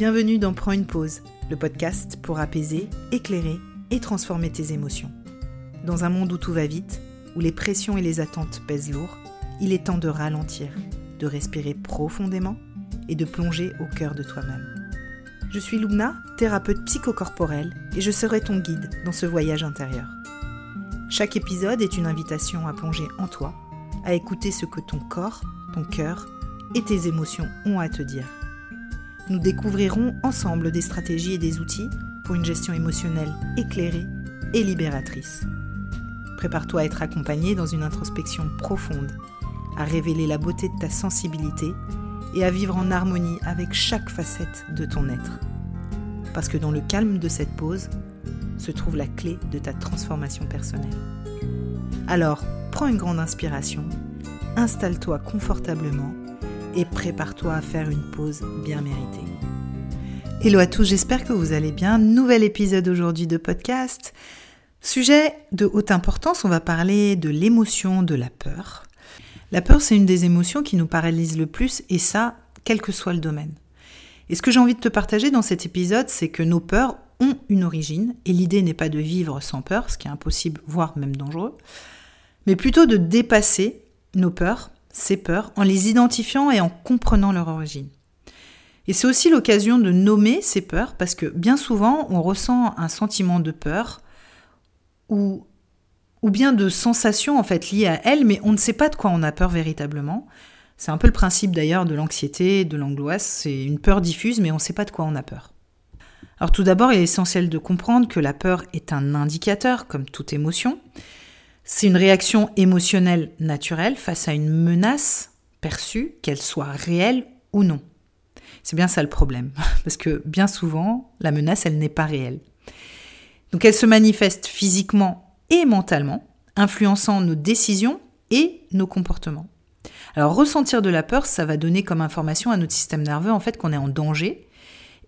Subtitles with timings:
[0.00, 1.20] Bienvenue dans Prends une pause,
[1.50, 5.10] le podcast pour apaiser, éclairer et transformer tes émotions.
[5.84, 7.02] Dans un monde où tout va vite,
[7.36, 9.18] où les pressions et les attentes pèsent lourd,
[9.60, 10.68] il est temps de ralentir,
[11.18, 12.56] de respirer profondément
[13.10, 14.64] et de plonger au cœur de toi-même.
[15.50, 20.08] Je suis Luna, thérapeute psychocorporelle, et je serai ton guide dans ce voyage intérieur.
[21.10, 23.52] Chaque épisode est une invitation à plonger en toi,
[24.06, 25.42] à écouter ce que ton corps,
[25.74, 26.26] ton cœur
[26.74, 28.24] et tes émotions ont à te dire.
[29.30, 31.88] Nous découvrirons ensemble des stratégies et des outils
[32.24, 34.04] pour une gestion émotionnelle éclairée
[34.54, 35.42] et libératrice.
[36.36, 39.12] Prépare-toi à être accompagné dans une introspection profonde,
[39.76, 41.72] à révéler la beauté de ta sensibilité
[42.34, 45.38] et à vivre en harmonie avec chaque facette de ton être.
[46.34, 47.88] Parce que dans le calme de cette pause
[48.58, 50.90] se trouve la clé de ta transformation personnelle.
[52.08, 53.84] Alors, prends une grande inspiration,
[54.56, 56.12] installe-toi confortablement
[56.76, 59.24] et prépare-toi à faire une pause bien méritée.
[60.42, 61.98] Hello à tous, j'espère que vous allez bien.
[61.98, 64.14] Nouvel épisode aujourd'hui de podcast.
[64.80, 68.84] Sujet de haute importance, on va parler de l'émotion de la peur.
[69.52, 72.92] La peur, c'est une des émotions qui nous paralyse le plus, et ça, quel que
[72.92, 73.52] soit le domaine.
[74.28, 76.96] Et ce que j'ai envie de te partager dans cet épisode, c'est que nos peurs
[77.18, 80.62] ont une origine, et l'idée n'est pas de vivre sans peur, ce qui est impossible,
[80.66, 81.58] voire même dangereux,
[82.46, 83.82] mais plutôt de dépasser
[84.14, 87.88] nos peurs, ces peurs, en les identifiant et en comprenant leur origine.
[88.86, 92.88] Et c'est aussi l'occasion de nommer ces peurs, parce que bien souvent, on ressent un
[92.88, 94.00] sentiment de peur,
[95.08, 95.44] ou
[96.22, 99.10] bien de sensations en fait liées à elle, mais on ne sait pas de quoi
[99.10, 100.26] on a peur véritablement.
[100.76, 104.50] C'est un peu le principe d'ailleurs de l'anxiété, de l'angoisse, c'est une peur diffuse, mais
[104.50, 105.52] on ne sait pas de quoi on a peur.
[106.38, 110.06] Alors tout d'abord, il est essentiel de comprendre que la peur est un indicateur, comme
[110.06, 110.80] toute émotion.
[111.64, 117.80] C'est une réaction émotionnelle naturelle face à une menace perçue, qu'elle soit réelle ou non.
[118.62, 119.52] C'est bien ça le problème,
[119.84, 122.40] parce que bien souvent, la menace, elle n'est pas réelle.
[123.52, 126.26] Donc elle se manifeste physiquement et mentalement,
[126.56, 129.48] influençant nos décisions et nos comportements.
[130.14, 133.40] Alors ressentir de la peur, ça va donner comme information à notre système nerveux en
[133.40, 134.46] fait qu'on est en danger.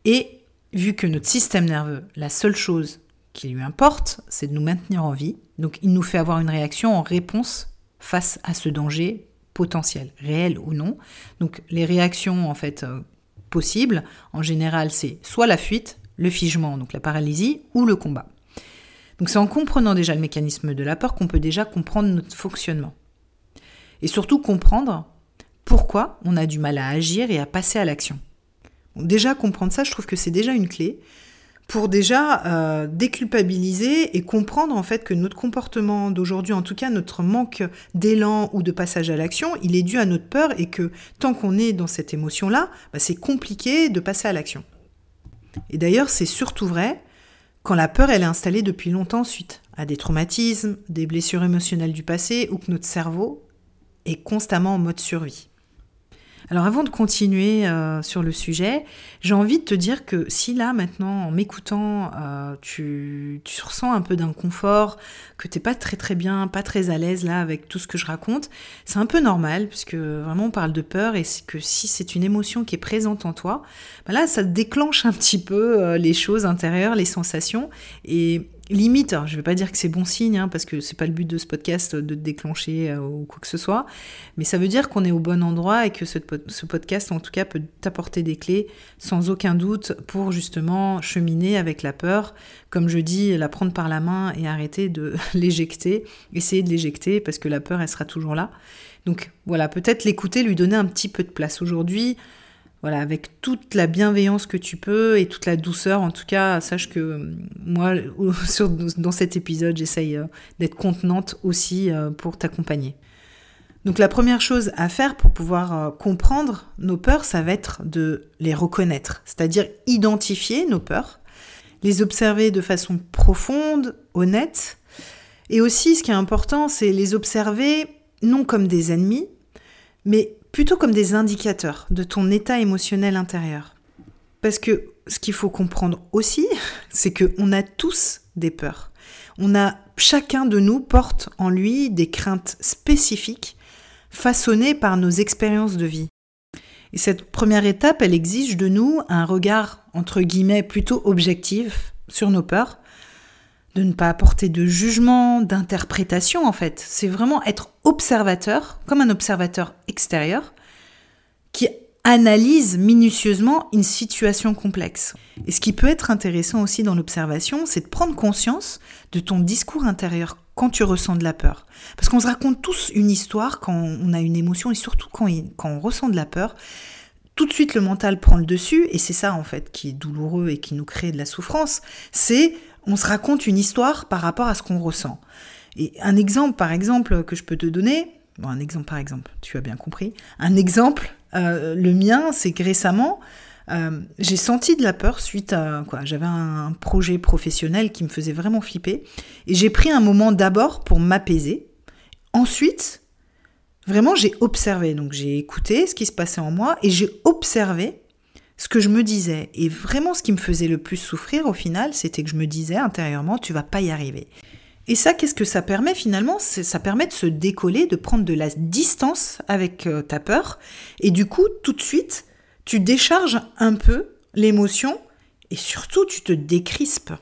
[0.04, 0.40] Et
[0.72, 3.00] vu que notre système nerveux, la seule chose
[3.32, 6.50] qui lui importe, c'est de nous maintenir en vie, donc il nous fait avoir une
[6.50, 10.98] réaction en réponse face à ce danger potentiel, réel ou non.
[11.40, 13.00] Donc les réactions en fait euh,
[13.50, 18.26] possibles, en général, c'est soit la fuite, le figement, donc la paralysie, ou le combat.
[19.18, 22.36] Donc c'est en comprenant déjà le mécanisme de la peur qu'on peut déjà comprendre notre
[22.36, 22.94] fonctionnement.
[24.00, 25.06] Et surtout comprendre
[25.64, 28.18] pourquoi on a du mal à agir et à passer à l'action.
[28.96, 30.98] déjà comprendre ça, je trouve que c'est déjà une clé
[31.66, 36.90] pour déjà euh, déculpabiliser et comprendre en fait que notre comportement d'aujourd'hui, en tout cas
[36.90, 37.62] notre manque
[37.94, 41.34] d'élan ou de passage à l'action, il est dû à notre peur et que tant
[41.34, 44.64] qu'on est dans cette émotion-là, bah, c'est compliqué de passer à l'action.
[45.70, 47.02] Et d'ailleurs, c'est surtout vrai
[47.62, 52.02] quand la peur est installée depuis longtemps suite à des traumatismes, des blessures émotionnelles du
[52.02, 53.46] passé ou que notre cerveau
[54.04, 55.48] est constamment en mode survie.
[56.50, 58.84] Alors avant de continuer euh, sur le sujet,
[59.20, 64.00] j'ai envie de te dire que si là maintenant en m'écoutant euh, tu, ressens un
[64.00, 64.98] peu d'inconfort,
[65.38, 67.96] que t'es pas très très bien, pas très à l'aise là avec tout ce que
[67.96, 68.50] je raconte,
[68.84, 72.24] c'est un peu normal puisque vraiment on parle de peur et que si c'est une
[72.24, 73.62] émotion qui est présente en toi,
[74.06, 77.70] bah là ça déclenche un petit peu euh, les choses intérieures, les sensations
[78.04, 80.96] et limite, je ne vais pas dire que c'est bon signe, hein, parce que c'est
[80.96, 83.86] pas le but de ce podcast de te déclencher euh, ou quoi que ce soit,
[84.36, 87.20] mais ça veut dire qu'on est au bon endroit et que ce, ce podcast, en
[87.20, 88.66] tout cas, peut t'apporter des clés
[88.98, 92.34] sans aucun doute pour justement cheminer avec la peur.
[92.70, 97.20] Comme je dis, la prendre par la main et arrêter de l'éjecter, essayer de l'éjecter
[97.20, 98.50] parce que la peur, elle sera toujours là.
[99.06, 102.16] Donc voilà, peut-être l'écouter, lui donner un petit peu de place aujourd'hui
[102.82, 106.00] voilà, avec toute la bienveillance que tu peux et toute la douceur.
[106.00, 107.94] En tout cas, sache que euh, moi,
[108.96, 110.24] dans cet épisode, j'essaye euh,
[110.58, 112.96] d'être contenante aussi euh, pour t'accompagner.
[113.84, 118.28] Donc la première chose à faire pour pouvoir comprendre nos peurs, ça va être de
[118.38, 121.18] les reconnaître, c'est-à-dire identifier nos peurs,
[121.82, 124.78] les observer de façon profonde, honnête,
[125.50, 127.88] et aussi ce qui est important, c'est les observer
[128.22, 129.26] non comme des ennemis,
[130.04, 133.74] mais plutôt comme des indicateurs de ton état émotionnel intérieur.
[134.42, 136.46] Parce que ce qu'il faut comprendre aussi,
[136.90, 138.92] c'est qu'on a tous des peurs.
[139.38, 143.56] On a, chacun de nous porte en lui des craintes spécifiques
[144.10, 146.08] façonnées par nos expériences de vie.
[146.92, 152.30] Et cette première étape, elle exige de nous un regard, entre guillemets, plutôt objectif sur
[152.30, 152.78] nos peurs,
[153.74, 156.82] de ne pas apporter de jugement, d'interprétation en fait.
[156.86, 160.54] C'est vraiment être observateur, comme un observateur extérieur,
[161.52, 161.68] qui
[162.04, 165.14] analyse minutieusement une situation complexe.
[165.46, 168.80] Et ce qui peut être intéressant aussi dans l'observation, c'est de prendre conscience
[169.12, 171.66] de ton discours intérieur quand tu ressens de la peur.
[171.96, 175.28] Parce qu'on se raconte tous une histoire quand on a une émotion et surtout quand,
[175.56, 176.56] quand on ressent de la peur.
[177.36, 179.92] Tout de suite, le mental prend le dessus et c'est ça en fait qui est
[179.92, 181.80] douloureux et qui nous crée de la souffrance.
[182.10, 182.54] C'est
[182.86, 185.20] on se raconte une histoire par rapport à ce qu'on ressent.
[185.76, 188.08] Et un exemple, par exemple, que je peux te donner,
[188.38, 192.52] bon, un exemple par exemple, tu as bien compris, un exemple, euh, le mien, c'est
[192.52, 193.20] que récemment,
[193.70, 198.08] euh, j'ai senti de la peur suite à quoi J'avais un, projet professionnel qui me
[198.08, 199.04] faisait vraiment flipper.
[199.46, 201.68] Et j'ai pris un moment d'abord pour m'apaiser.
[202.32, 203.02] Ensuite,
[203.86, 204.94] vraiment, j'ai observé.
[204.94, 208.01] Donc, j'ai écouté ce qui se passait en moi et j'ai observé
[208.56, 209.50] ce que je me disais.
[209.54, 212.46] Et vraiment, ce qui me faisait le plus souffrir au final, c'était que je me
[212.46, 214.28] disais intérieurement, tu vas pas y arriver.
[214.88, 216.38] Et ça, qu'est-ce que ça permet finalement?
[216.38, 220.58] Ça permet de se décoller, de prendre de la distance avec euh, ta peur.
[221.00, 222.24] Et du coup, tout de suite,
[222.64, 225.00] tu décharges un peu l'émotion
[225.50, 227.12] et surtout tu te décrispes.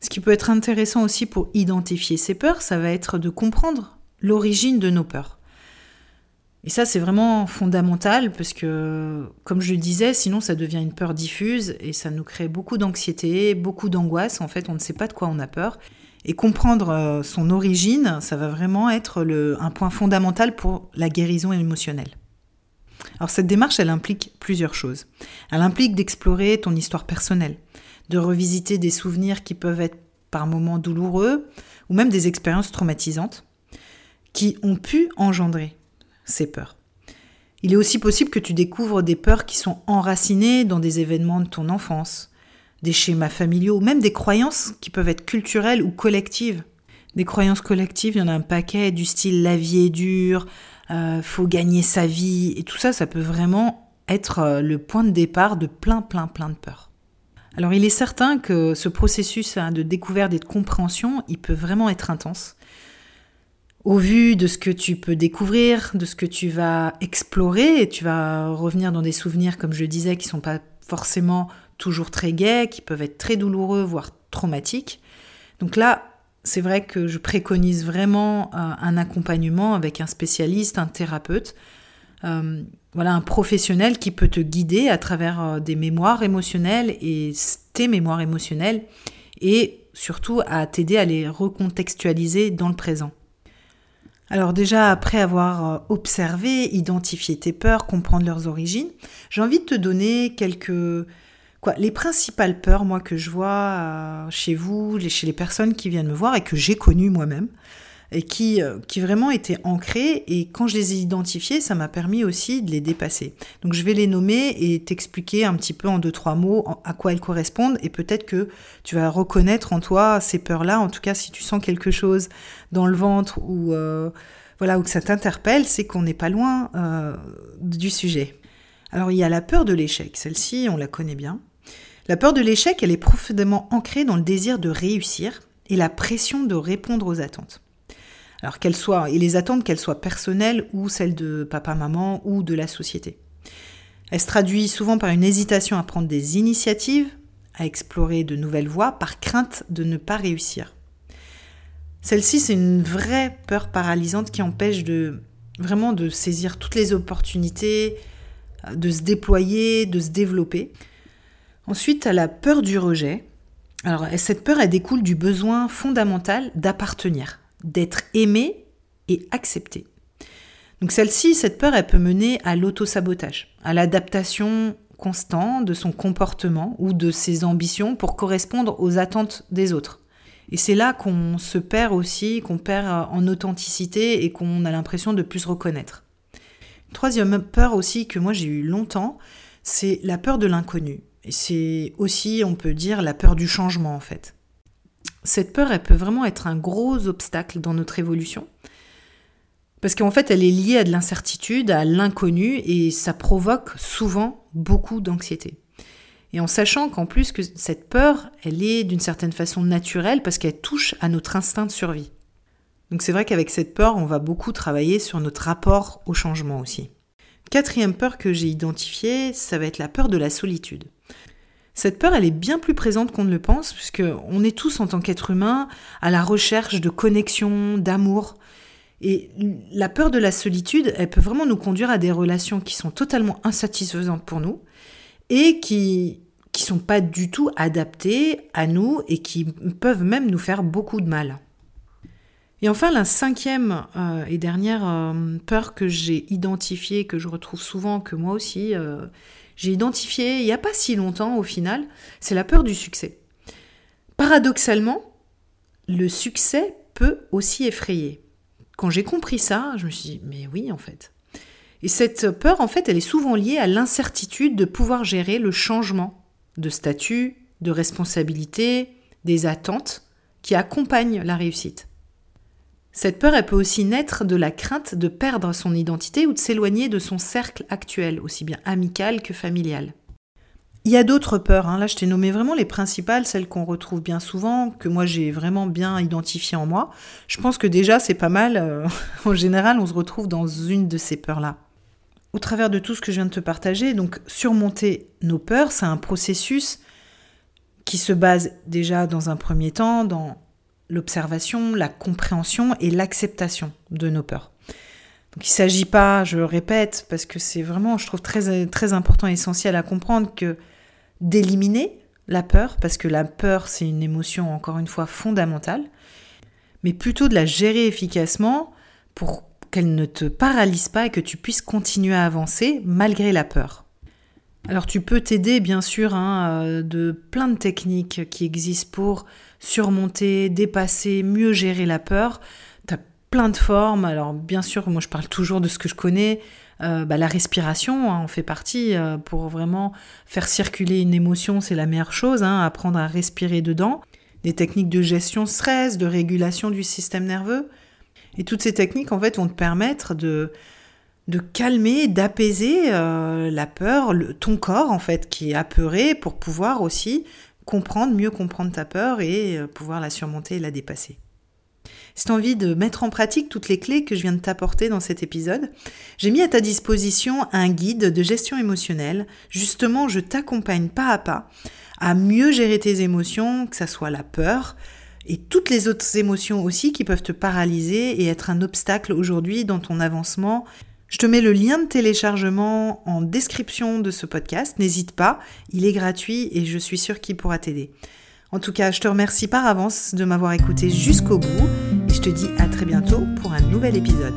[0.00, 3.96] Ce qui peut être intéressant aussi pour identifier ces peurs, ça va être de comprendre
[4.20, 5.38] l'origine de nos peurs.
[6.66, 10.94] Et ça, c'est vraiment fondamental parce que, comme je le disais, sinon ça devient une
[10.94, 14.40] peur diffuse et ça nous crée beaucoup d'anxiété, beaucoup d'angoisse.
[14.40, 15.78] En fait, on ne sait pas de quoi on a peur.
[16.24, 19.26] Et comprendre euh, son origine, ça va vraiment être
[19.60, 22.16] un point fondamental pour la guérison émotionnelle.
[23.20, 25.06] Alors cette démarche, elle implique plusieurs choses.
[25.52, 27.58] Elle implique d'explorer ton histoire personnelle,
[28.08, 29.98] de revisiter des souvenirs qui peuvent être
[30.30, 31.46] par moments douloureux
[31.90, 33.44] ou même des expériences traumatisantes
[34.32, 35.76] qui ont pu engendrer
[36.24, 36.76] ces peurs.
[37.62, 41.40] Il est aussi possible que tu découvres des peurs qui sont enracinées dans des événements
[41.40, 42.30] de ton enfance,
[42.82, 46.62] des schémas familiaux, même des croyances qui peuvent être culturelles ou collectives.
[47.14, 50.46] Des croyances collectives, il y en a un paquet du style la vie est dure,
[50.90, 55.04] euh, faut gagner sa vie, et tout ça, ça peut vraiment être euh, le point
[55.04, 56.90] de départ de plein, plein, plein de peurs.
[57.56, 61.54] Alors il est certain que ce processus hein, de découverte et de compréhension, il peut
[61.54, 62.56] vraiment être intense.
[63.84, 67.88] Au vu de ce que tu peux découvrir, de ce que tu vas explorer, et
[67.88, 72.32] tu vas revenir dans des souvenirs, comme je disais, qui sont pas forcément toujours très
[72.32, 75.00] gais, qui peuvent être très douloureux, voire traumatiques.
[75.60, 76.02] Donc là,
[76.44, 81.54] c'est vrai que je préconise vraiment euh, un accompagnement avec un spécialiste, un thérapeute,
[82.24, 82.62] euh,
[82.94, 87.32] voilà, un professionnel qui peut te guider à travers euh, des mémoires émotionnelles et
[87.74, 88.84] tes mémoires émotionnelles
[89.40, 93.10] et surtout à t'aider à les recontextualiser dans le présent.
[94.34, 98.88] Alors déjà, après avoir observé, identifié tes peurs, comprendre leurs origines,
[99.30, 101.06] j'ai envie de te donner quelques
[101.78, 106.08] les principales peurs, moi, que je vois euh, chez vous, chez les personnes qui viennent
[106.08, 107.46] me voir et que j'ai connues moi-même,
[108.12, 111.88] et qui, euh, qui vraiment étaient ancrées, et quand je les ai identifiées, ça m'a
[111.88, 113.34] permis aussi de les dépasser.
[113.62, 116.92] Donc je vais les nommer et t'expliquer un petit peu en deux, trois mots à
[116.92, 118.48] quoi elles correspondent, et peut-être que
[118.82, 122.28] tu vas reconnaître en toi ces peurs-là, en tout cas si tu sens quelque chose
[122.72, 123.72] dans le ventre ou...
[123.72, 124.10] Euh,
[124.60, 126.70] voilà, ou que ça t'interpelle, c'est qu'on n'est pas loin
[127.60, 128.38] du sujet.
[128.92, 131.40] Alors il y a la peur de l'échec, celle-ci on la connaît bien.
[132.06, 135.88] La peur de l'échec, elle est profondément ancrée dans le désir de réussir et la
[135.88, 137.63] pression de répondre aux attentes.
[138.42, 142.54] Alors qu'elles soient, et les attentes qu'elles soient personnelles ou celles de papa-maman ou de
[142.54, 143.18] la société.
[144.10, 147.08] Elle se traduit souvent par une hésitation à prendre des initiatives,
[147.54, 150.74] à explorer de nouvelles voies par crainte de ne pas réussir.
[152.02, 155.22] Celle-ci, c'est une vraie peur paralysante qui empêche de
[155.58, 157.96] vraiment de saisir toutes les opportunités,
[158.74, 160.72] de se déployer, de se développer.
[161.66, 163.24] Ensuite, à la peur du rejet.
[163.84, 168.64] Alors, cette peur, elle découle du besoin fondamental d'appartenir, d'être aimé
[169.08, 169.86] et accepté.
[170.80, 176.76] Donc celle-ci, cette peur, elle peut mener à l'autosabotage, à l'adaptation constante de son comportement
[176.78, 180.00] ou de ses ambitions pour correspondre aux attentes des autres.
[180.52, 185.12] Et c'est là qu'on se perd aussi, qu'on perd en authenticité et qu'on a l'impression
[185.12, 186.04] de plus reconnaître.
[186.92, 189.18] troisième peur aussi que moi j'ai eu longtemps,
[189.64, 194.00] c'est la peur de l'inconnu c'est aussi, on peut dire, la peur du changement en
[194.00, 194.33] fait.
[195.22, 198.46] Cette peur, elle peut vraiment être un gros obstacle dans notre évolution.
[199.80, 204.46] Parce qu'en fait, elle est liée à de l'incertitude, à l'inconnu, et ça provoque souvent
[204.54, 205.58] beaucoup d'anxiété.
[206.32, 210.38] Et en sachant qu'en plus que cette peur, elle est d'une certaine façon naturelle parce
[210.38, 212.10] qu'elle touche à notre instinct de survie.
[212.90, 216.60] Donc c'est vrai qu'avec cette peur, on va beaucoup travailler sur notre rapport au changement
[216.60, 216.90] aussi.
[217.50, 220.84] Quatrième peur que j'ai identifiée, ça va être la peur de la solitude.
[221.74, 224.80] Cette peur, elle est bien plus présente qu'on ne le pense, puisque on est tous
[224.80, 225.68] en tant qu'être humain
[226.00, 228.36] à la recherche de connexion, d'amour.
[229.00, 229.30] Et
[229.72, 232.90] la peur de la solitude, elle peut vraiment nous conduire à des relations qui sont
[232.90, 234.62] totalement insatisfaisantes pour nous
[235.30, 236.20] et qui
[236.54, 241.00] qui sont pas du tout adaptées à nous et qui peuvent même nous faire beaucoup
[241.00, 241.40] de mal.
[242.62, 247.60] Et enfin, la cinquième euh, et dernière euh, peur que j'ai identifiée, que je retrouve
[247.60, 249.06] souvent, que moi aussi euh,
[249.56, 251.84] j'ai identifiée il n'y a pas si longtemps au final,
[252.20, 253.18] c'est la peur du succès.
[254.16, 255.02] Paradoxalement,
[255.88, 258.22] le succès peut aussi effrayer.
[258.76, 261.12] Quand j'ai compris ça, je me suis dit, mais oui, en fait.
[261.82, 265.50] Et cette peur, en fait, elle est souvent liée à l'incertitude de pouvoir gérer le
[265.50, 266.24] changement
[266.56, 268.88] de statut, de responsabilité,
[269.24, 270.02] des attentes
[270.42, 271.88] qui accompagnent la réussite.
[272.96, 276.38] Cette peur, elle peut aussi naître de la crainte de perdre son identité ou de
[276.38, 279.94] s'éloigner de son cercle actuel, aussi bien amical que familial.
[280.84, 281.78] Il y a d'autres peurs, hein.
[281.78, 285.32] là je t'ai nommé vraiment les principales, celles qu'on retrouve bien souvent, que moi j'ai
[285.32, 286.90] vraiment bien identifiées en moi.
[287.26, 288.86] Je pense que déjà c'est pas mal, euh,
[289.24, 291.56] en général on se retrouve dans une de ces peurs-là.
[292.32, 295.72] Au travers de tout ce que je viens de te partager, donc surmonter nos peurs,
[295.72, 296.78] c'est un processus
[297.84, 300.36] qui se base déjà dans un premier temps dans
[300.88, 304.50] l'observation, la compréhension et l'acceptation de nos peurs.
[305.34, 308.66] Donc il ne s'agit pas, je le répète, parce que c'est vraiment, je trouve très,
[308.66, 310.56] très important et essentiel à comprendre que
[311.20, 311.98] d'éliminer
[312.28, 315.82] la peur, parce que la peur, c'est une émotion, encore une fois, fondamentale,
[316.84, 318.72] mais plutôt de la gérer efficacement
[319.14, 323.42] pour qu'elle ne te paralyse pas et que tu puisses continuer à avancer malgré la
[323.42, 323.83] peur.
[324.68, 329.26] Alors tu peux t'aider bien sûr hein, euh, de plein de techniques qui existent pour
[329.60, 332.40] surmonter, dépasser, mieux gérer la peur.
[332.88, 332.98] Tu as
[333.30, 334.06] plein de formes.
[334.06, 336.40] Alors bien sûr, moi je parle toujours de ce que je connais.
[336.80, 339.92] Euh, bah, la respiration hein, en fait partie euh, pour vraiment
[340.26, 344.00] faire circuler une émotion, c'est la meilleure chose, hein, apprendre à respirer dedans.
[344.44, 347.68] Des techniques de gestion stress, de régulation du système nerveux.
[348.38, 350.52] Et toutes ces techniques en fait vont te permettre de,
[351.28, 356.82] de calmer, d'apaiser euh, la peur, ton corps en fait qui est apeuré pour pouvoir
[356.82, 357.24] aussi
[357.64, 361.18] comprendre, mieux comprendre ta peur et pouvoir la surmonter et la dépasser.
[362.14, 364.38] Si tu as envie de mettre en pratique toutes les clés que je viens de
[364.38, 365.70] t'apporter dans cet épisode,
[366.18, 369.26] j'ai mis à ta disposition un guide de gestion émotionnelle.
[369.48, 371.48] Justement, je t'accompagne pas à pas
[371.98, 374.76] à mieux gérer tes émotions, que ce soit la peur
[375.26, 379.64] et toutes les autres émotions aussi qui peuvent te paralyser et être un obstacle aujourd'hui
[379.64, 380.66] dans ton avancement.
[381.08, 384.78] Je te mets le lien de téléchargement en description de ce podcast.
[384.78, 385.38] N'hésite pas,
[385.70, 387.92] il est gratuit et je suis sûre qu'il pourra t'aider.
[388.52, 391.68] En tout cas, je te remercie par avance de m'avoir écouté jusqu'au bout
[392.08, 394.34] et je te dis à très bientôt pour un nouvel épisode.